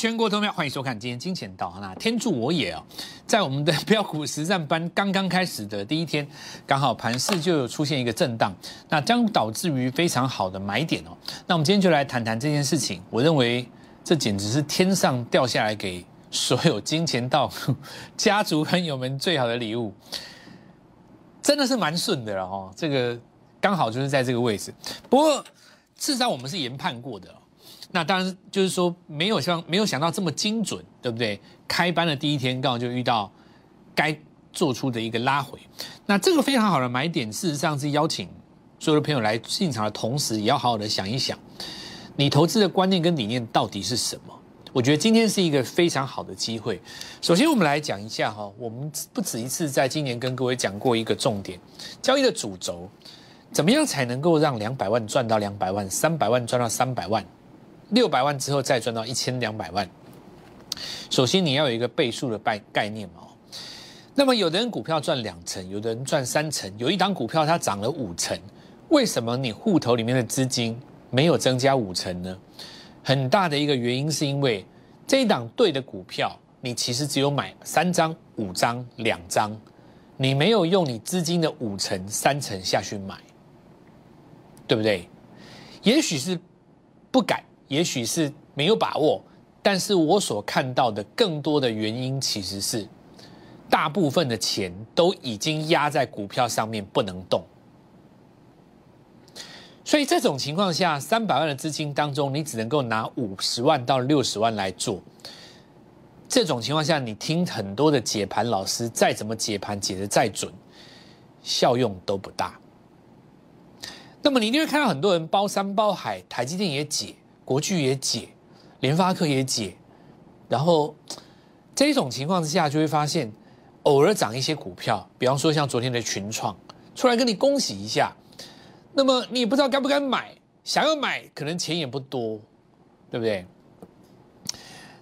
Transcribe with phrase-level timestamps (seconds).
[0.00, 1.76] 全国投票，欢迎收看今天金钱道。
[1.78, 2.82] 那天助我也哦，
[3.26, 6.26] 在我们的标股实战班刚刚开始的第一天，
[6.66, 8.50] 刚好盘市就有出现一个震荡，
[8.88, 11.14] 那将导致于非常好的买点哦。
[11.46, 13.02] 那我们今天就来谈谈这件事情。
[13.10, 13.68] 我认为
[14.02, 17.52] 这简直是天上掉下来给所有金钱道
[18.16, 19.92] 家族朋友们最好的礼物，
[21.42, 22.72] 真的是蛮顺的了哦。
[22.74, 23.20] 这个
[23.60, 24.72] 刚好就是在这个位置，
[25.10, 25.44] 不过
[25.98, 27.28] 事实上我们是研判过的。
[27.92, 31.40] 那当然就是说没有像没有想到这么精准，对不对？
[31.66, 33.30] 开班的第一天刚好就遇到
[33.94, 34.16] 该
[34.52, 35.58] 做出的一个拉回，
[36.06, 38.28] 那这个非常好的买点，事实上是邀请
[38.78, 41.38] 所有的朋友来进场的同时，也要好好的想一想，
[42.16, 44.36] 你投资的观念跟理念到底是什么？
[44.72, 46.80] 我觉得今天是一个非常好的机会。
[47.20, 51.58] 首先，我们来讲一下哈，我们不止一次在今年跟各位讲过一个重点，
[52.00, 52.88] 交易的主轴，
[53.50, 57.24] 怎么样才能够让两百万赚到两百万，三百万赚到三百万？
[57.90, 59.88] 六百万之后再赚到一千两百万，
[61.10, 63.22] 首先你要有一个倍数的概概念嘛。
[64.14, 68.38] 那么有的人股票赚两成，有的人赚三成，有一档股票它涨了五成，
[68.88, 70.78] 为什么你户头里面的资金
[71.10, 72.36] 没有增加五成呢？
[73.02, 74.64] 很大的一个原因是因为
[75.06, 79.58] 这一档对的股票，你其实只有买三张、五张、两张，
[80.16, 83.16] 你没有用你资金的五成、三成下去买，
[84.66, 85.08] 对不对？
[85.82, 86.38] 也许是
[87.10, 87.42] 不敢。
[87.70, 89.22] 也许是没有把握，
[89.62, 92.84] 但是我所看到的更多的原因，其实是
[93.68, 97.44] 大部分的钱都已经压在股票上面不能动。
[99.84, 105.00] 所以这种情况下，三百万的资金当中，你只能够拿五十万到六十万来做。
[106.28, 110.52] 这种情况下，你听很多的解盘老师再怎么解盘解的再准，
[111.40, 112.58] 效用都不大。
[114.22, 117.14] 那么你一定会看到很多人包山包海，台积电也解。
[117.50, 118.28] 国巨也解，
[118.78, 119.74] 联发科也解，
[120.48, 120.94] 然后
[121.74, 123.32] 这种情况之下，就会发现
[123.82, 126.56] 偶尔涨一些股票，比方说像昨天的群创，
[126.94, 128.14] 出来跟你恭喜一下，
[128.92, 132.40] 那么你也不知道该不该买，想要买可能钱也不多，
[133.10, 133.44] 对不对？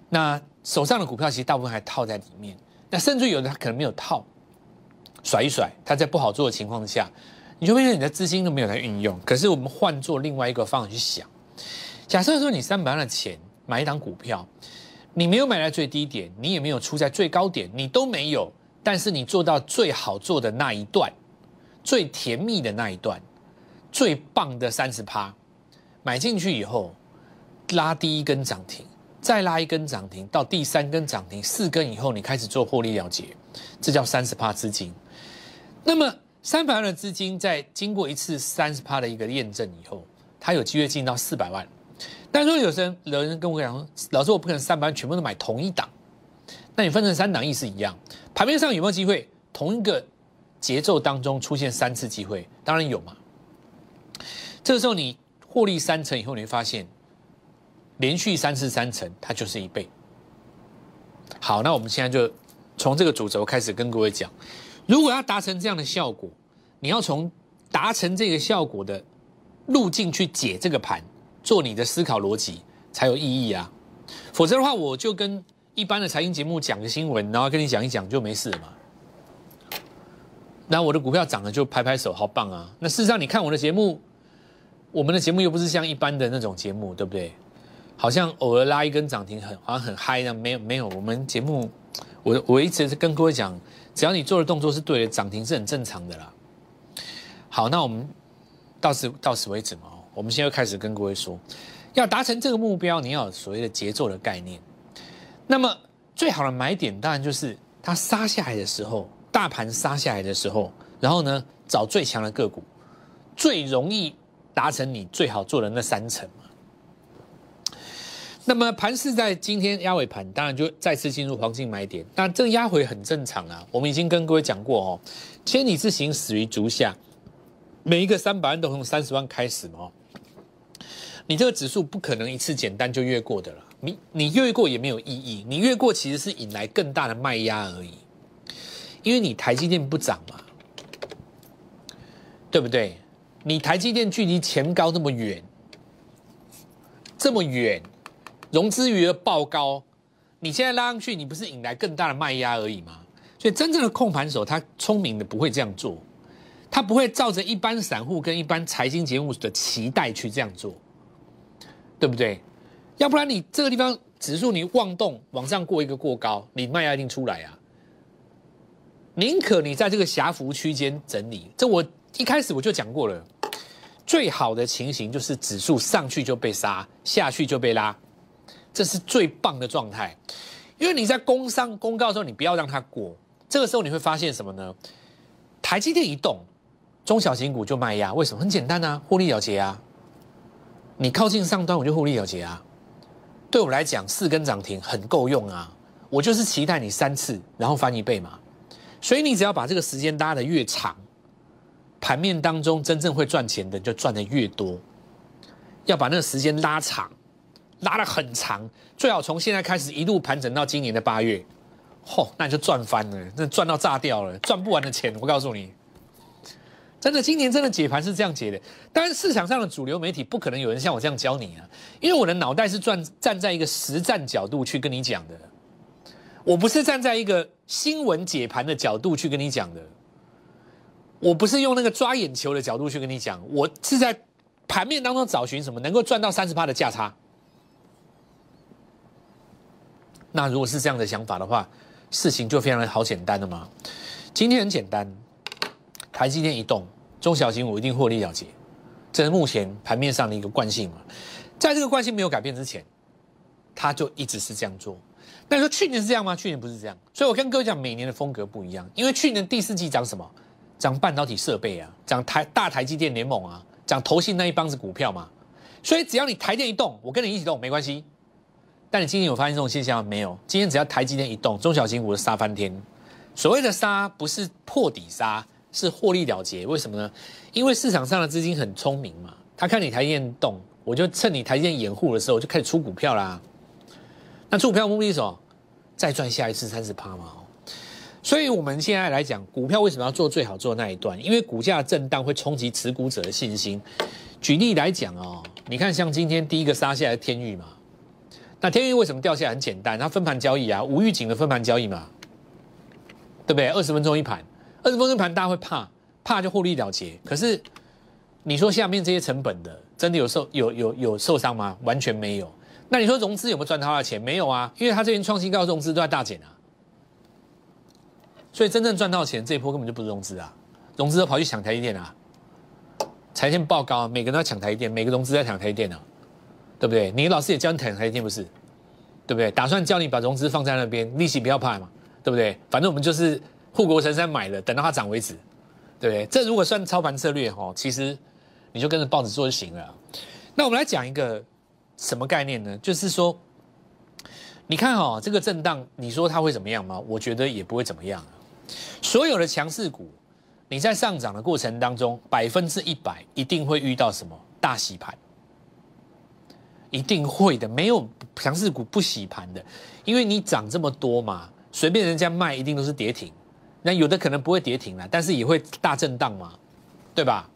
[0.09, 2.57] 那手上的股票其实大部分还套在里面，
[2.89, 4.25] 那甚至有的他可能没有套，
[5.21, 7.07] 甩一甩，他在不好做的情况下，
[7.59, 9.19] 你就发现你的资金都没有来运用。
[9.23, 11.29] 可是我们换做另外一个方法去想。
[12.09, 13.37] 假设说你三百万的钱
[13.67, 14.43] 买一档股票，
[15.13, 21.13] 你没有买在最低点，你也没有出在最高点，你都没有，但是你做到最好做的那一段，
[21.83, 23.21] 最甜蜜的那一段，
[23.91, 25.31] 最棒的三十趴，
[26.01, 26.95] 买进去以后
[27.73, 28.87] 拉第一根涨停，
[29.21, 33.25] 再拉一根涨停，到第三根涨停，四根以后你开始做获利了结，
[33.79, 34.91] 这叫三十趴资金。
[35.83, 36.11] 那么
[36.41, 40.03] 三百万的资金在经过一次三十趴的一个验证以后，
[40.39, 41.67] 它有机会进到四百万。
[42.31, 45.89] 但是说有些有人跟我讲说，老师我不可能三百万全部都买同一档，
[46.75, 47.97] 那你分成三档意思一样，
[48.33, 50.03] 盘面上有没有机会同一个
[50.59, 52.47] 节奏当中出现三次机会？
[52.63, 53.15] 当然有嘛。
[54.63, 55.17] 这个时候你
[55.47, 56.87] 获利三成以后，你会发现
[57.97, 59.89] 连续三次三成，它就是一倍。
[61.39, 62.31] 好，那我们现在就
[62.77, 64.31] 从这个主轴开始跟各位讲，
[64.87, 66.29] 如果要达成这样的效果，
[66.79, 67.31] 你要从
[67.71, 69.03] 达成这个效果的
[69.67, 71.03] 路径去解这个盘。
[71.49, 72.61] 做你的思考逻辑
[72.91, 73.67] 才有意义啊，
[74.31, 75.43] 否则的话，我就跟
[75.73, 78.67] 一般的财经节目讲个新闻，然后跟你讲一讲就没事了嘛。
[80.67, 82.69] 那我的股票涨了就拍拍手，好棒啊！
[82.77, 83.99] 那事实上，你看我的节目，
[84.91, 87.33] 我们的节目又不是像一般的那种节目，对不对？
[87.97, 91.67] 好像偶尔拉一根涨停，很好像很嗨那没有没有，我们节目，
[92.21, 93.59] 我我一直是跟各位讲，
[93.95, 96.31] 只要你做的动作是对的，涨停是很正常的啦。
[97.49, 98.07] 好，那我们
[98.79, 99.81] 到此到此为止嘛。
[100.19, 101.39] 我们现在开始跟各位说，
[101.93, 104.59] 要达成这个目标，你要有所谓的节奏的概念。
[105.47, 105.73] 那么
[106.13, 112.61] 最好的买点当然就是它杀下来的时候，大盘杀下来的时候，然后呢找最强的个股，
[113.37, 114.13] 最容易
[114.53, 117.71] 达成你最好做的那三层嘛。
[118.43, 122.05] 那么盘是在今天压尾盘，当然就再次进入黄金买点。
[122.13, 124.99] 那这个压回很正常啊，我们已经跟各位讲过哦，
[125.45, 126.93] 千里之行始于足下，
[127.83, 129.89] 每一个三百万都从三十万开始嘛。
[131.29, 137.93] 你这个指数不可能一次简单就越过的了，你你越过也没有意义，你越过其实是引来更大的卖压而已，
[139.03, 140.41] 因为你台积电不涨嘛，
[142.49, 142.97] 对不对？
[143.43, 145.43] 你台积电距离前高这么远，
[147.15, 147.79] 这么远，
[148.49, 149.83] 融资余额爆高，
[150.39, 153.01] 你现在拉上去，你不是引来更大的卖压而已吗？
[153.37, 155.95] 所以真正的控盘手，他聪明的不会这样做，
[156.71, 160.75] 他不会照着一般散户跟一般财经节目的期待去这样做。
[161.99, 162.39] 对不对？
[162.97, 167.57] 要不然你这个地方指数你妄动往上过一个过高，你卖压一定出来啊。
[169.15, 171.83] 宁可你在这个狭幅区间整理，这我
[172.17, 173.23] 一开始我就讲过了。
[174.05, 177.95] 最好的情形就是指数上去就被杀，下去就被拉，
[178.73, 180.15] 这是最棒的状态。
[180.77, 183.15] 因为你在工商公告的时候，你不要让它过，
[183.47, 184.73] 这个时候你会发现什么呢？
[185.61, 186.39] 台积电一动，
[187.05, 188.39] 中小型股就卖压，为什么？
[188.39, 189.79] 很简单啊，获利了结啊。
[191.01, 192.61] 你靠近上端，我就获利了结啊。
[193.49, 195.71] 对我来讲，四根涨停很够用啊。
[196.09, 198.37] 我就是期待你三次，然后翻一倍嘛。
[198.99, 200.93] 所以你只要把这个时间拉得越长，
[202.01, 204.77] 盘面当中真正会赚钱的就赚得越多。
[205.85, 207.09] 要把那个时间拉长，
[207.79, 211.41] 拉得很长，最好从现在开始一路盘整到今年的八月，
[212.05, 215.15] 嚯，那你就赚翻了，那赚到炸掉了，赚不完的钱。
[215.21, 215.71] 我告诉你，
[216.99, 218.59] 真的，今年真的解盘是这样解的。
[218.91, 221.63] 当然，市场上的主流媒体不可能有人像我这样教你啊，
[222.01, 225.39] 因为我的脑袋是站站在一个实战角度去跟你讲的。
[226.43, 229.81] 我不是站在一个新闻解盘的角度去跟你讲的，
[231.19, 234.19] 我不是用那个抓眼球的角度去跟你讲，我是在
[234.67, 237.13] 盘面当中找寻什么能够赚到三十趴的价差。
[240.31, 241.67] 那如果是这样的想法的话，
[242.11, 243.69] 事情就非常的好简单了嘛。
[244.33, 245.11] 今天很简单，
[246.19, 246.85] 台积电一动，
[247.21, 248.45] 中小型我一定获利了结，
[249.09, 250.97] 这是目前盘面上的一个惯性嘛。
[251.57, 252.83] 在这个惯性没有改变之前，
[253.73, 254.97] 它就一直是这样做。
[255.47, 256.35] 那说去年是这样吗？
[256.35, 258.85] 去年不是这样，所以我跟各位讲，每年的风格不一样。
[258.95, 260.29] 因为去年第四季涨什么？
[260.77, 265.29] 涨半导体设备啊，涨台大台积电联盟啊，涨投信那一帮子股票嘛。
[265.81, 268.03] 所以只要你台电一动，我跟你一起动没关系。
[268.91, 270.37] 但你今年有发现这种现象没有？
[270.45, 272.77] 今天只要台积电一动，中小型股杀翻天。
[273.33, 276.65] 所谓的杀不是破底杀，是获利了结。
[276.65, 277.11] 为什么呢？
[277.53, 283.39] 因为市场上的资金很聪明嘛，他看你台积电动，我就趁你台积电掩护的时候，就开始出股票啦。
[284.49, 285.39] 那出股票目的是什么？
[285.95, 287.33] 再赚下一次三十趴嘛。
[288.21, 291.23] 所以我们现在来讲，股票为什么要做最好做那一段？
[291.23, 293.81] 因为股价震荡会冲击持股者的信心。
[294.41, 297.65] 举例来讲哦，你看像今天第一个杀下来的天域嘛，
[298.61, 299.51] 那天域为什么掉下来？
[299.51, 302.07] 很简单，它分盘交易啊，无预警的分盘交易嘛，
[303.45, 303.69] 对不对？
[303.69, 304.43] 二十分钟一盘，
[304.83, 305.87] 二十分钟盘大家会怕，
[306.23, 307.19] 怕就获利了结。
[307.25, 307.61] 可是
[308.43, 311.77] 你说下面这些成本的，真的有受有有有受伤吗？
[311.83, 312.51] 完全没有。
[312.89, 314.19] 那你说融资有没有赚他的钱？
[314.21, 316.47] 没有啊，因为他这边创新高，融资都在大减啊。
[318.51, 320.53] 所以真正赚到钱这一波根本就不是融资啊，
[320.97, 322.13] 融资都跑去抢台积电啊，
[323.33, 326.01] 财电报高，每个人都要抢台积电，每个融资在抢台积电啊，
[326.79, 327.11] 对不对？
[327.11, 328.43] 你老师也教你抢台积电不是？
[329.27, 329.51] 对不对？
[329.51, 331.87] 打算叫你把融资放在那边，利息不要怕嘛，
[332.23, 332.57] 对不对？
[332.71, 333.39] 反正我们就是
[333.79, 335.33] 护国神山买了，等到它涨为止，
[336.01, 336.25] 对不对？
[336.25, 338.17] 这如果算操盘策略哈，其实
[338.73, 339.95] 你就跟着报纸做就行了。
[340.53, 341.41] 那我们来讲一个。
[342.01, 342.77] 什么概念呢？
[342.77, 343.37] 就是说，
[344.67, 346.97] 你看哈，这个震荡，你说它会怎么样吗？
[346.97, 348.25] 我觉得也不会怎么样。
[349.01, 350.09] 所有的强势股，
[350.69, 355.13] 你在上涨的过程当中，百分之一百一定会遇到什么大洗盘，
[356.89, 357.67] 一定会的。
[357.67, 359.61] 没有强势股不洗盘的，
[360.05, 363.29] 因为你涨这么多嘛，随便人家卖一定都是跌停。
[363.81, 366.53] 那有的可能不会跌停了，但是也会大震荡嘛，
[367.15, 367.49] 对吧？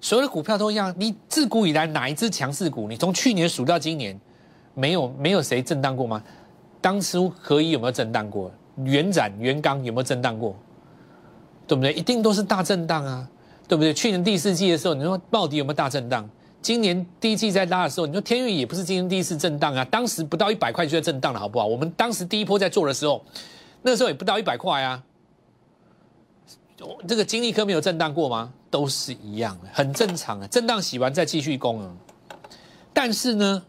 [0.00, 2.88] 所有的股票都一样，你自古以来哪一只强势股？
[2.88, 4.18] 你从去年数到今年，
[4.74, 6.22] 没有没有谁震荡过吗？
[6.80, 8.50] 当初合一有没有震荡过？
[8.84, 10.56] 元展、元刚有没有震荡过？
[11.66, 11.92] 对不对？
[11.92, 13.28] 一定都是大震荡啊，
[13.68, 13.94] 对不对？
[13.94, 16.28] 去年第四季的时候，你说到底有没有大震荡？
[16.60, 21.66] 今年第一季在拉的时候，你说天运也不是今年第一次震荡啊，当时不到一百块就在震荡了，好不好？
[21.66, 23.24] 我们当时第一波在做的时候，
[23.82, 25.02] 那时候也不到一百块啊。
[27.06, 28.52] 这个金利科没有震荡过吗？
[28.70, 30.46] 都是一样的，很正常啊。
[30.46, 31.90] 震荡洗完再继续攻啊。
[32.92, 33.62] 但是呢，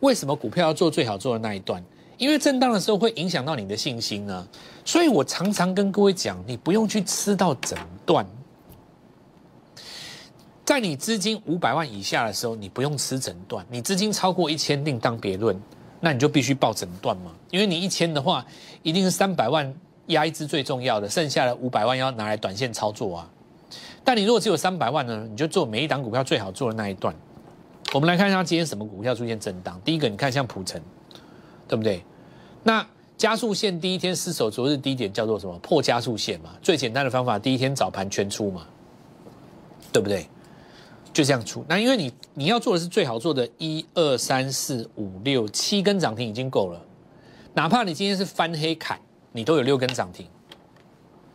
[0.00, 1.82] 为什么股票要做最好做的那一段？
[2.16, 4.46] 因为震荡的时候会影响到你的信心呢。
[4.84, 8.24] 所以我常常跟各位讲，你不用去吃到整段。
[10.64, 13.66] 在你资金五百万以下的时候，你不用吃整段。
[13.68, 15.60] 你资金超过一千另当别论，
[16.00, 17.32] 那你就必须报整段嘛。
[17.50, 18.46] 因为你一千的话，
[18.82, 19.74] 一定是三百万。
[20.06, 23.30] 压一支最重要的，剩下的五百万要拿来短线操作啊。
[24.04, 27.14] 但你如果只有三百万呢，你就做每一档股票最好做的那一段。
[27.92, 29.80] 我们来看一下今天什么股票出现震荡。
[29.84, 30.80] 第一个，你看像普成，
[31.66, 32.04] 对不对？
[32.62, 35.58] 那加速线第一天失守昨日低点叫做什么？
[35.60, 36.50] 破加速线嘛。
[36.60, 38.66] 最简单的方法，第一天早盘全出嘛，
[39.92, 40.28] 对不对？
[41.12, 41.64] 就这样出。
[41.68, 46.80] 那因为你你要做的是最好做的，一二三四五六七根涨停已经够了。
[47.54, 48.98] 哪怕你今天是翻黑砍。
[49.36, 50.28] 你都有六根涨停，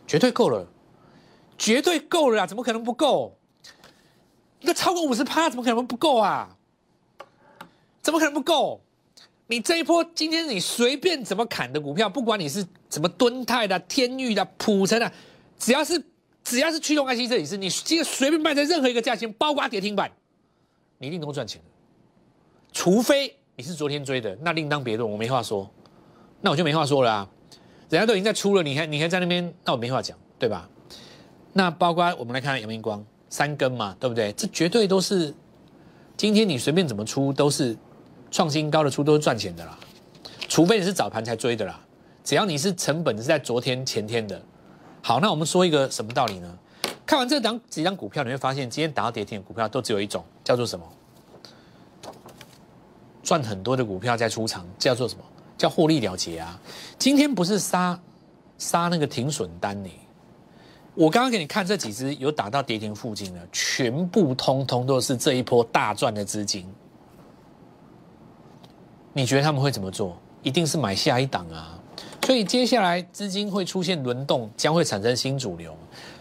[0.06, 0.66] 绝对够了，
[1.58, 2.46] 绝对够了啊！
[2.46, 3.36] 怎么可能不够？
[4.62, 6.56] 那超过五十趴，怎么可能不够啊？
[8.00, 8.80] 怎么可能不够？
[9.48, 15.12] 你这一波今天你随便怎么砍的股票，不管你是怎么敦泰的、天域的、普成的，
[15.58, 16.02] 只要是
[16.42, 20.10] 只要是驱动 IC 设计师，你今天随便卖在任何一个价钱，包括跌停板，
[20.96, 21.68] 你一定能够赚钱的。
[22.72, 25.70] 除非你是昨天追的，那另当别论，我没话说，
[26.40, 27.28] 那我就没话说了啊。
[27.90, 30.68] 人家都已经在出了，你还你还在那边，那我没话讲，对吧？
[31.52, 34.32] 那包括我们来看阳明光三根嘛，对不对？
[34.34, 35.34] 这绝对都是
[36.16, 37.76] 今天你随便怎么出都是
[38.30, 39.76] 创新高的出，都是赚钱的啦。
[40.48, 41.80] 除非你是早盘才追的啦，
[42.22, 44.40] 只要你是成本是在昨天前天的。
[45.02, 46.58] 好，那我们说一个什么道理呢？
[47.04, 50.86] 看完这档几张股票，你会发现今天打到跌停的股票都只有一种，叫做什么？
[53.24, 55.24] 赚很多的股票在出场，叫做什么？
[55.60, 56.58] 叫获利了结啊！
[56.98, 58.00] 今天不是杀
[58.56, 59.90] 杀那个停损单呢？
[60.94, 66.66] 我刚刚给你看这几只有打到跌停附近的，全部通通都是这一波大赚的资金。
[69.12, 70.16] 你觉得他们会怎么做？
[70.42, 71.78] 一定是买下一档啊！
[72.24, 75.76] 所以接下来资金会出现轮动，将会产生新主流。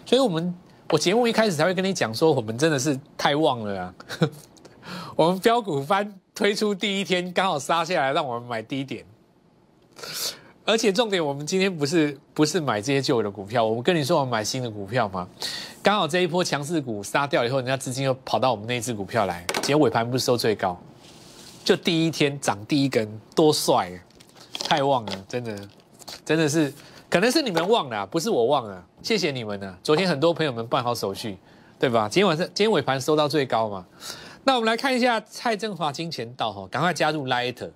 [0.05, 0.53] 所以我们
[0.89, 3.93] 我节目一开始才会跟你讲说，我们真的是太旺了啊！
[5.15, 9.05] 我们标股翻推出第一天刚好杀下来，让我们买低点。
[10.65, 15.27] 而且重点，我们今天不是不是买这些旧的股票，我们跟你说我们买新的股票吗？
[15.81, 20.79] 刚好这一波强势股杀掉以后，人家资金又跑到我们那只股票来，结果尾盘不是收最高，
[21.65, 23.97] 就第一天涨第一根，多帅啊，
[24.59, 25.57] 太旺了，真的，
[26.23, 26.71] 真的是，
[27.09, 29.75] 可能是你们忘了，不是我忘了，谢谢你们呢。
[29.81, 31.35] 昨天很多朋友们办好手续，
[31.79, 32.07] 对吧？
[32.07, 33.83] 今天晚上今天尾盘收到最高嘛？
[34.43, 37.71] 那我们来看一下蔡振华金钱道哈，赶快加入 Light。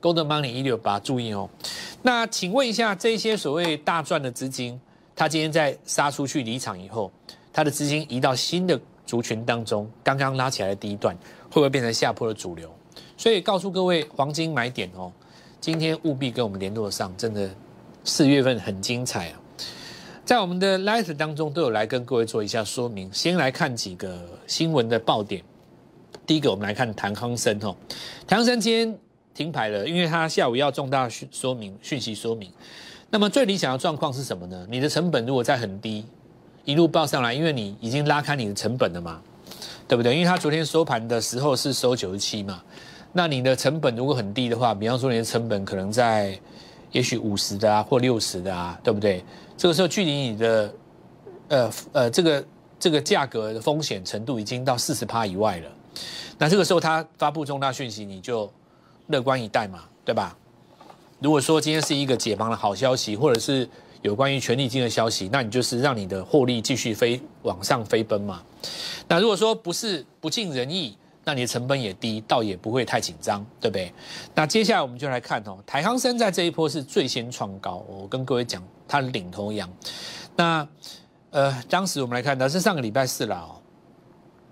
[0.00, 1.48] Gold Money 一六八，注意哦。
[2.02, 4.80] 那请问一下，这些所谓大赚的资金，
[5.16, 7.10] 他今天在杀出去离场以后，
[7.52, 11.14] 他的资金移到新的族群当中，刚刚拉起来的第一段，
[11.50, 12.72] 会不会变成下坡的主流？
[13.16, 15.12] 所以告诉各位，黄金买点哦，
[15.60, 17.50] 今天务必跟我们联络上，真的
[18.04, 19.40] 四月份很精彩啊。
[20.24, 23.12] 在我们的 Light 当中都有来跟各位做一下说明。
[23.12, 25.42] 先来看几个新闻的爆点。
[26.26, 27.74] 第一个，我们来看谭康生哦，
[28.26, 29.07] 谭康生今天。
[29.38, 32.50] 停牌了，因为它下午要重大讯说明讯息说明。
[33.08, 34.66] 那么最理想的状况是什么呢？
[34.68, 36.04] 你的成本如果在很低，
[36.64, 39.22] 一路报上来，因为你已经拉开你的成本了嘛，
[39.86, 40.12] 对不对？
[40.12, 42.60] 因为它昨天收盘的时候是收九十七嘛，
[43.12, 46.36] 那你的成本如果很低的话，比方说你的成本可能在
[46.90, 49.24] 也许五十的啊或六十的啊，对不对？
[49.56, 50.74] 这个时候距离你的
[51.46, 52.44] 呃呃这个
[52.80, 55.70] 这个价格的风险程度已经到四十趴以外了。
[56.38, 58.50] 那这个时候它发布重大讯息，你就。
[59.08, 60.36] 乐观以待嘛，对吧？
[61.20, 63.68] 如果说今天是一个解绑的好消息，或者是
[64.02, 68.42] 有关于权利金的消息，那你就是让你的获利继续飞往上飞奔嘛。
[69.08, 73.92] 那如果说不是不尽人意，那你的成本也低，倒也不会太紧张，对不对？
[74.34, 79.68] 那接下来我们就来看哦，台康生在这一波是最先创高，我跟各位讲，它领头羊。
[80.36, 80.66] 那
[81.30, 83.60] 呃，当时我们来看，到是上个礼拜四了哦，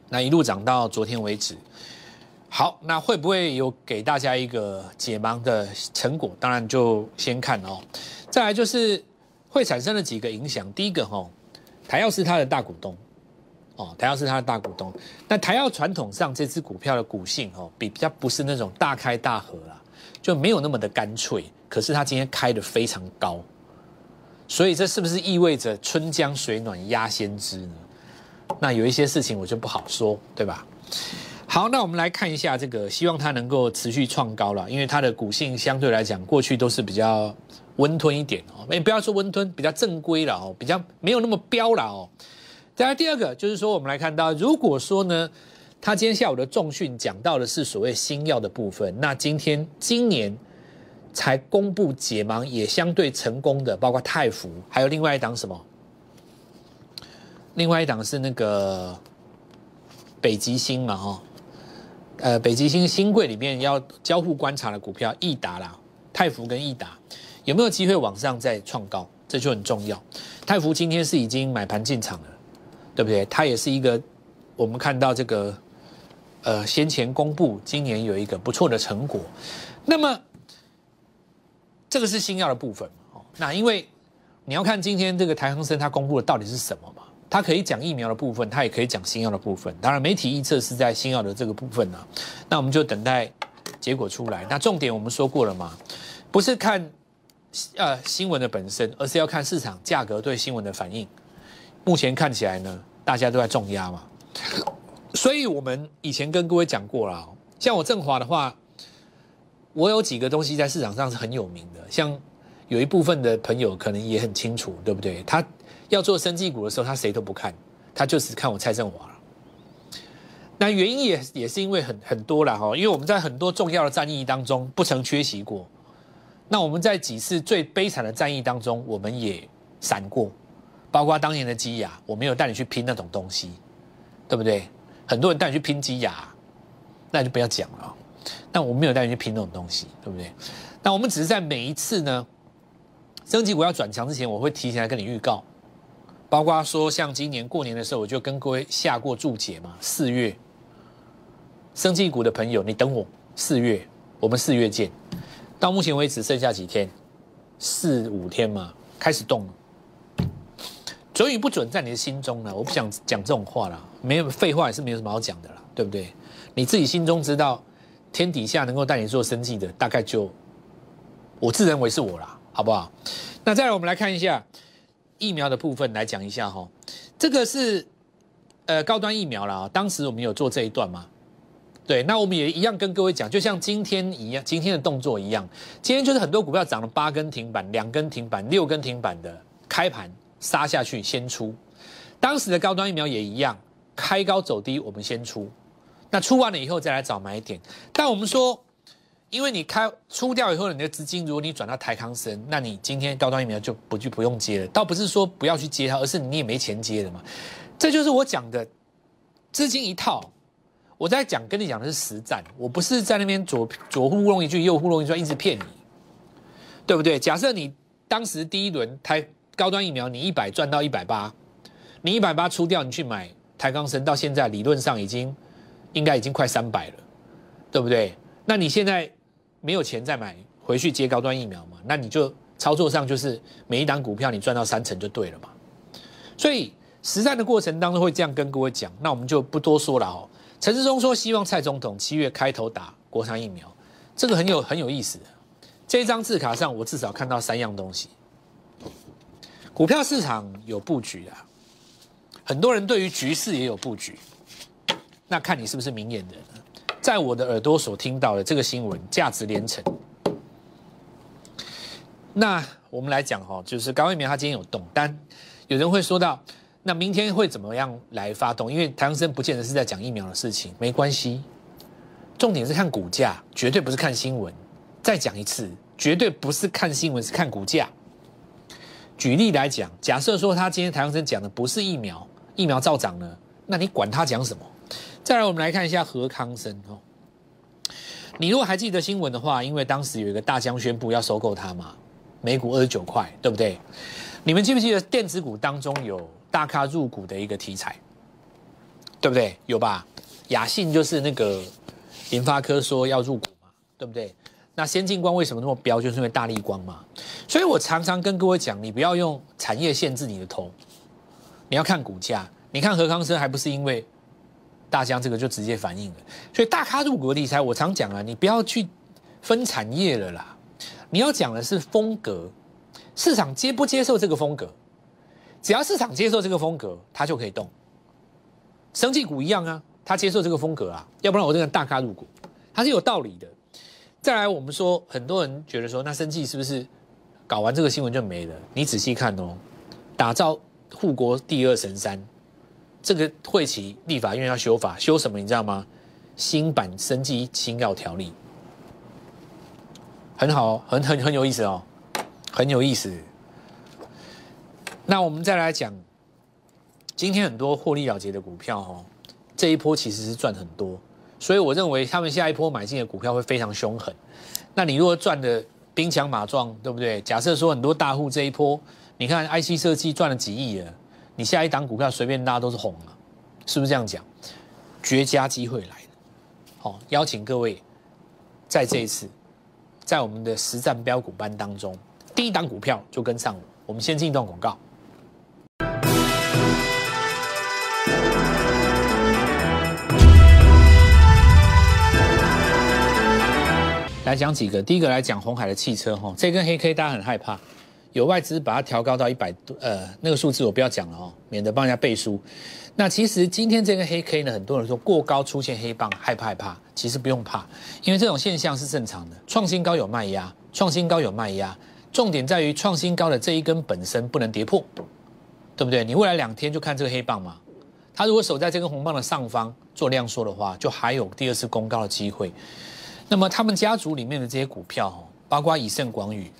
[0.08, 1.56] 那一路涨到昨天为止。
[2.48, 6.34] 好，那会不会有给大家一个解盲的成果？
[6.40, 7.80] 当然就先看哦。
[8.30, 9.02] 再来就是
[9.48, 10.72] 会产生了几个影响。
[10.72, 11.28] 第一个哈，
[11.86, 12.96] 台药是它的大股东
[13.76, 14.92] 哦，台药是它的大股东。
[15.28, 19.78] 那台药传统上这支股票的股性哦，比较不是那种大开大合啦，
[20.22, 21.44] 就没有那么的干脆。
[21.68, 23.40] 可是它今天开的非常高，
[24.48, 27.74] 所以这是不是意味着春江水暖鸭先知呢？
[28.60, 30.64] 那有一些事情我就不好说，对吧？
[31.56, 37.34] 好，那我们来看一下这个，希望它能够持续创高了，因为它的股性相对来讲，过去都是比较
[37.76, 38.66] 温吞一点哦。
[38.68, 42.06] 哎，不要说温吞，比较正规了哦，比较没有那么彪了哦。
[42.74, 45.30] 再来第二个，就是说我们来看到，如果说呢，
[45.80, 50.36] 他今天下午的重讯讲到的是所谓新药的部分，那今天今年
[51.14, 55.58] 才公布解盲也相对成功的，包括泰福，还有另外一档什么？
[57.54, 58.94] 另外一档是那个
[60.20, 61.22] 北极星嘛，哈。
[62.18, 65.76] 呃，北极星新贵里面要交互观察的股票，易达啦、
[66.12, 66.96] 泰福跟易达
[67.44, 69.08] 有没有机会往上再创高？
[69.28, 70.02] 这就很重要。
[70.46, 72.28] 泰福今天是已经买盘进场了，
[72.94, 73.24] 对不对？
[73.26, 74.00] 它也是一个
[74.56, 75.56] 我们看到这个
[76.42, 79.20] 呃先前公布今年有一个不错的成果。
[79.84, 80.18] 那么
[81.90, 83.20] 这个是新药的部分哦。
[83.36, 83.86] 那因为
[84.44, 87.02] 你要看今天这个台恒生它公布的到底是什么嘛？
[87.36, 89.76] 它可以讲疫苗的部分，它也可以讲新药的部分。
[89.78, 91.98] 当然，媒体预测是在新药的这个部分呢。
[92.48, 93.30] 那我们就等待
[93.78, 94.46] 结果出来。
[94.48, 95.76] 那重点我们说过了嘛，
[96.32, 96.90] 不是看
[97.76, 101.06] 呃新闻的本身，而是要看市场价格对新闻的反应。
[101.84, 104.02] 目前看起来呢，大家都在重压嘛。
[105.12, 107.28] 所以我们以前跟各位讲过了，
[107.58, 108.56] 像我振华的话，
[109.74, 112.18] 我有几个东西在市场上是很有名的，像
[112.68, 115.22] 有一部分的朋友可能也很清楚，对不对？
[115.24, 115.44] 他
[115.88, 117.54] 要做生技股的时候，他谁都不看，
[117.94, 119.10] 他就是看我蔡振华。
[120.58, 125.66] 那原因也也是因为很很多了哈，因为我们在很多重要的战役当中不曾缺席过。
[126.48, 129.48] 那我们在几次最悲惨的战役当中，我们也
[129.80, 130.30] 闪过，
[130.90, 133.50] 包括当年的基亚，我没有带你去拼那种东西，
[134.28, 134.68] 对不对？
[135.06, 136.32] 很多人带你去拼基亚，
[137.10, 137.94] 那就不要讲了。
[138.52, 140.32] 那我没有带你去拼那种东西，对不对？
[140.82, 142.26] 那我们只是在每一次呢，
[143.26, 145.42] 升级股要转强之前，我会提前来跟你预告，
[146.30, 149.74] 包括说像今年过年的时候，我就跟各位下过注解嘛。
[149.80, 150.36] 四月，
[151.74, 153.04] 升级股的朋友，你等我，
[153.34, 153.84] 四月
[154.20, 154.88] 我们四月见。
[155.58, 156.88] 到目前为止剩下几天，
[157.58, 160.26] 四五天嘛，开始动了。
[161.12, 162.54] 准与不准在你的心中呢？
[162.54, 166.12] 我不想讲这种话了，没有废话也是没有什么好讲的啦，对不对？
[166.54, 167.60] 你自己心中知道。
[168.12, 170.30] 天底下能够带你做生计的，大概就
[171.38, 172.90] 我自认为是我啦，好不好？
[173.44, 174.42] 那再来，我们来看一下
[175.18, 176.66] 疫苗的部分，来讲一下哈。
[177.18, 177.86] 这个是
[178.64, 181.06] 呃高端疫苗啦，当时我们有做这一段吗？
[181.86, 185.46] 对，那我们也一样跟各位讲，就像今天一样，今天的动作一样，
[185.82, 190.10] 今天就是很多股票涨了八根停板、两根停板、六根停板的开盘
[190.40, 191.54] 杀下去先出，
[192.18, 193.54] 当时的高端疫苗也一样，
[193.94, 195.46] 开高走低，我们先出。
[196.08, 197.60] 那出完了以后再来找买点，
[197.92, 198.58] 但我们说，
[199.36, 204.66] 因为你开出掉以后，你的资金如果你转到台康生，那你今天高端疫苗就不就不用接了。
[204.68, 207.22] 倒不是说不要去接它，而是你也没钱接了嘛。
[207.78, 208.66] 这就是我讲的
[209.52, 210.22] 资金一套。
[210.96, 215.64] 我在讲跟你讲的是实战，我不是在那边左左糊弄一句，右糊弄一句，一直骗你，
[216.86, 217.18] 对不对？
[217.18, 217.74] 假设你
[218.08, 219.22] 当时第一轮台
[219.54, 221.30] 高端疫苗，你一百赚到一百八，
[222.00, 225.34] 你一百八出掉，你去买台康生，到现在理论上已经。
[225.92, 226.94] 应该已经快三百了，
[227.70, 228.14] 对不对？
[228.44, 229.10] 那你现在
[229.66, 231.78] 没有钱再买回去接高端疫苗嘛？
[231.84, 235.48] 那你就操作上就是每一档股票你赚到三成就对了嘛。
[236.36, 240.28] 所以实战的过程当中会这样跟各位讲，那我们就不多说了哦。
[240.60, 243.74] 陈志忠说希望蔡总统七月开头打国产疫苗，
[244.14, 245.18] 这个很有很有意思。
[245.88, 248.10] 这张字卡上我至少看到三样东西：
[249.74, 251.44] 股票市场有布局啊，
[252.44, 254.16] 很多人对于局势也有布局。
[255.26, 256.40] 那看你是不是明眼人，
[257.06, 259.80] 在我的耳朵所听到的这个新闻，价值连城。
[262.34, 265.16] 那我们来讲哈，就是高一鸣他今天有动，但
[265.68, 266.42] 有人会说到，
[266.82, 268.72] 那明天会怎么样来发动？
[268.72, 271.40] 因为唐生不见得是在讲疫苗的事情，没关系，
[272.36, 274.52] 重点是看股价，绝对不是看新闻。
[275.00, 277.88] 再讲一次，绝对不是看新闻，是看股价。
[279.16, 284.66] 举例来讲，假设说他今天台湾生讲的不是疫苗，疫苗照涨呢，那你管他讲什么？
[285.26, 286.96] 再来，我们来看一下何康生哦。
[288.38, 291.96] 你如果还记得新闻的话，因为当时有一个大疆宣布要收购它嘛，
[292.40, 293.76] 每股二十九块，对不对？
[294.44, 297.96] 你们记不记得电子股当中有大咖入股的一个题材，
[299.20, 299.58] 对不对？
[299.66, 300.06] 有吧？
[300.50, 301.60] 雅信就是那个
[302.30, 304.32] 联发科说要入股嘛，对不对？
[304.76, 306.00] 那先进光为什么那么标？
[306.00, 307.04] 就是因为大力光嘛。
[307.48, 310.70] 所以我常常跟各位讲，你不要用产业限制你的头，
[311.68, 312.48] 你要看股价。
[312.70, 314.06] 你看何康生还不是因为？
[314.88, 316.16] 大疆这个就直接反映了，
[316.54, 318.86] 所以大咖入股理财，我常讲啊，你不要去
[319.42, 320.56] 分产业了啦，
[321.10, 322.50] 你要讲的是风格，
[323.14, 324.72] 市场接不接受这个风格？
[325.60, 327.68] 只要市场接受这个风格，它就可以动。
[328.94, 332.24] 生技股一样啊，它接受这个风格啊，要不然我这个大咖入股，
[332.72, 333.48] 它是有道理的。
[334.20, 336.86] 再来，我们说很多人觉得说，那生技是不是
[337.46, 338.54] 搞完这个新闻就没了？
[338.72, 339.56] 你仔细看哦，
[340.16, 340.58] 打造
[340.94, 342.22] 护国第二神山。
[343.06, 345.86] 这个会期立法院要修法，修什么你知道吗？
[346.34, 348.32] 新版生技新药条例，
[350.36, 351.80] 很好，很很很有意思哦，
[352.50, 353.16] 很有意思。
[355.04, 355.94] 那我们再来讲，
[357.14, 359.04] 今天很多获利了结的股票哦，
[359.56, 360.98] 这一波其实是赚很多，
[361.38, 364.12] 所以我认为他们下一波买进的股票会非常凶狠。
[364.74, 365.64] 那你如果赚的
[365.94, 367.20] 兵强马壮，对不对？
[367.20, 368.80] 假设说很多大户这一波，
[369.16, 370.92] 你看 IC 设计赚了几亿了。
[371.38, 373.12] 你下一档股票随便拉都是红了，
[373.66, 374.24] 是不是这样讲？
[375.02, 376.08] 绝佳机会来了，
[376.78, 377.82] 好，邀请各位
[378.66, 379.28] 在这一次，
[380.02, 381.94] 在我们的实战标股班当中，
[382.34, 383.60] 第一档股票就跟上了。
[383.84, 384.78] 我们先进一段广告，
[394.24, 394.82] 来讲几个。
[394.82, 397.60] 第一个来讲红海的汽车，哈，这根黑 K 大家很害怕。
[398.16, 402.40] 有外资把它调高到一百多，呃，那个数字我不要讲了哦，免得帮人家背书。
[402.94, 406.74] 那其实今天这根黑 K 呢，很多人说过高出现黑棒，害不害怕？
[406.94, 407.66] 其实不用怕，
[408.04, 409.36] 因为这种现象是正常的。
[409.46, 411.76] 创新高有卖压，创新高有卖压，
[412.10, 414.82] 重点在于创新高的这一根本身不能跌破，
[415.76, 416.02] 对不对？
[416.02, 417.56] 你未来两天就看这个黑棒嘛，
[418.14, 422.50] 它如果守在这根红棒的上方做量缩的话，就还有第二次攻高的机会。
[423.28, 426.50] 那么他们家族里面的这些股票，哦包括以盛广宇，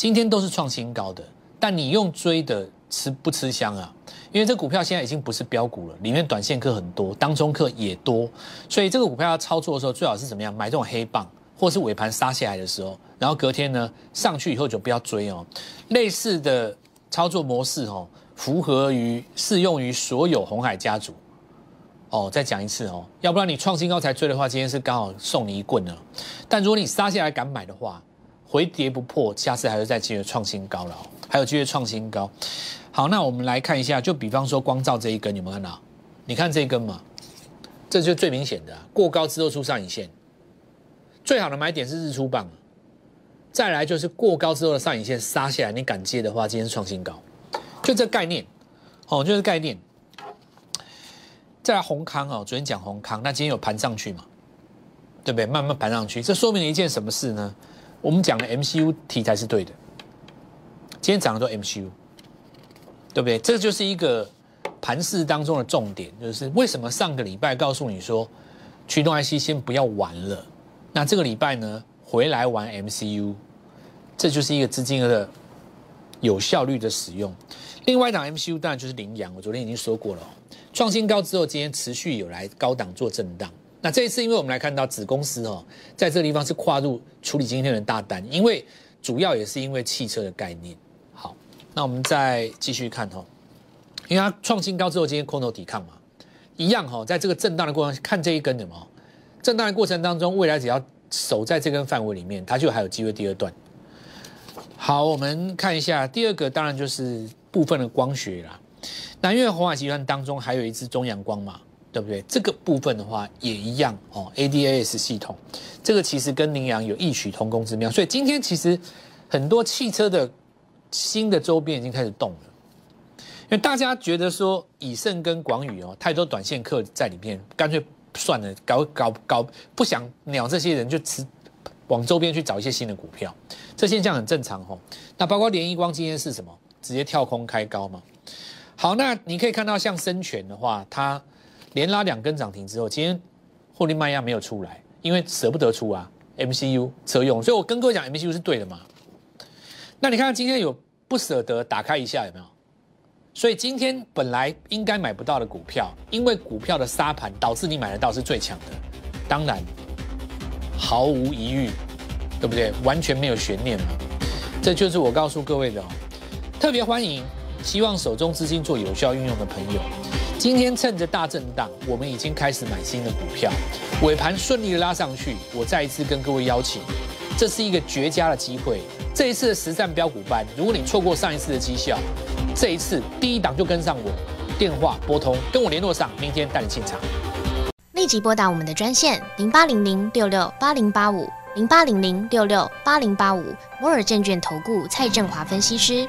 [0.00, 1.22] 今天都是创新高的，
[1.58, 3.94] 但你用追的吃不吃香啊？
[4.32, 8.26] 因为这股票现在已经不是标股了，里面短线客很多，当中客也多，
[8.66, 10.54] 所以这个股票要操作的时候，最好是怎么样？
[10.54, 15.44] 买这种黑棒，或是尾盘杀下来的时候，然后隔天呢上去以后就不要追哦。
[15.88, 16.74] 类似的
[17.10, 21.12] 操作模式哦，符合于适用于所有红海家族。
[22.08, 25.94] 哦，再讲一次哦，要不然你创新高才追的话，今天是刚好送你一棍呢。
[26.48, 28.02] 但如果你杀下来敢买的话，
[28.50, 30.96] 回跌不破，下次还是再继续创新高了，
[31.28, 32.28] 还有继续创新高。
[32.90, 35.80] 好，那我们来看一下，就比方说光照这一根，有没有看到？
[36.24, 37.00] 你看这一根嘛，
[37.88, 40.10] 这就最明显的过高之后出上影线，
[41.22, 42.48] 最好的买点是日出棒。
[43.52, 47.22] 再来就是过高之后的上影线杀下来，你敢接的话，今天是创新高，
[47.84, 48.44] 就这概念，
[49.06, 49.78] 哦，就是概念。
[51.62, 54.24] 再来红康哦，昨天讲红康，那今天有盘上去嘛？
[55.22, 55.46] 对不对？
[55.46, 57.54] 慢慢盘上去，这说明了一件什么事呢？
[58.00, 59.72] 我们讲的 MCU 题材是对的，
[61.00, 61.88] 今天涨的都 MCU，
[63.12, 63.38] 对不对？
[63.38, 64.28] 这就是一个
[64.80, 68.28] 盘势当中的重点，就是为什么上个礼拜告诉你说
[68.88, 70.46] 驱动 IC 先不要玩了，
[70.92, 73.34] 那这个礼拜呢回来玩 MCU，
[74.16, 75.28] 这就是一个资金的
[76.20, 77.34] 有效率的使用。
[77.84, 80.22] 另外一档 MCU 当然就是羚羊，我昨天已经说过了。
[80.72, 83.50] 创新高之后，今天持续有来高档做震荡。
[83.82, 85.64] 那这一次，因为我们来看到子公司哦，
[85.96, 88.64] 在这个地方是跨入处理今天的大单，因为
[89.00, 90.76] 主要也是因为汽车的概念。
[91.14, 91.34] 好，
[91.74, 93.24] 那我们再继续看哦，
[94.08, 95.94] 因为它创新高之后，今天空头抵抗嘛，
[96.56, 98.86] 一样哈，在这个震荡的过程，看这一根的嘛，
[99.42, 103.50] 震荡的过程当中，未来只要守在这根范围里面，它就还有机会第二段。
[104.76, 108.60] 好，我们看一下第二个，当然就是部分的光学啦。
[109.22, 111.60] 那因为红海集团当中还有一支中阳光嘛，
[111.92, 112.22] 对不对？
[112.28, 115.36] 这个部分的话也一样哦，ADAS 系统，
[115.82, 117.90] 这个其实跟羚羊有异曲同工之妙。
[117.90, 118.78] 所以今天其实
[119.28, 120.30] 很多汽车的
[120.90, 122.38] 新的周边已经开始动了，
[123.18, 131.26] 因为大家觉得说以盛跟广宇哦，太多短线客在里面，干脆算了，搞搞搞，不想鸟这些人，就吃
[131.88, 133.34] 往周边去找一些新的股票，
[133.76, 134.78] 这现象很正常哦。
[135.16, 136.56] 那包括联益光今天是什么？
[136.80, 138.02] 直接跳空开高嘛。
[138.74, 141.22] 好，那你可以看到像深全的话，它
[141.72, 143.20] 连拉两根涨停之后，今天
[143.72, 148.80] 获利卖压没有出来，因为舍不得出啊，MCU 车用，所以我跟各位讲 MCU 是对的嘛。
[150.00, 152.44] 那你看今天有不舍得打开一下有没有？
[153.32, 158.76] 所以今天本来应该买不到的股票，因为股票的沙盘导致你买得到是最强的，
[159.28, 159.62] 当然
[160.76, 161.70] 毫无疑虑，
[162.40, 162.72] 对不对？
[162.82, 163.86] 完全没有悬念嘛。
[164.60, 165.84] 这就是我告诉各位的哦，
[166.58, 167.24] 特别欢迎。
[167.62, 169.82] 希望手中资金做有效运用的朋友，
[170.40, 173.52] 今天趁着大震荡，我们已经开始买新的股票，
[174.02, 175.36] 尾盘顺利的拉上去。
[175.52, 176.80] 我再一次跟各位邀请，
[177.36, 178.80] 这是一个绝佳的机会。
[179.14, 181.98] 这一次的实战标股班，如果你错过上一次的绩效，
[182.56, 184.10] 这一次第一档就跟上我，
[184.58, 186.98] 电话拨通，跟我联络上，明天带你进场。
[187.92, 193.44] 立即拨打我们的专线零八零零六六八零八五零八零零六六八零八五
[193.78, 196.08] 摩尔证券投顾蔡振华分析师。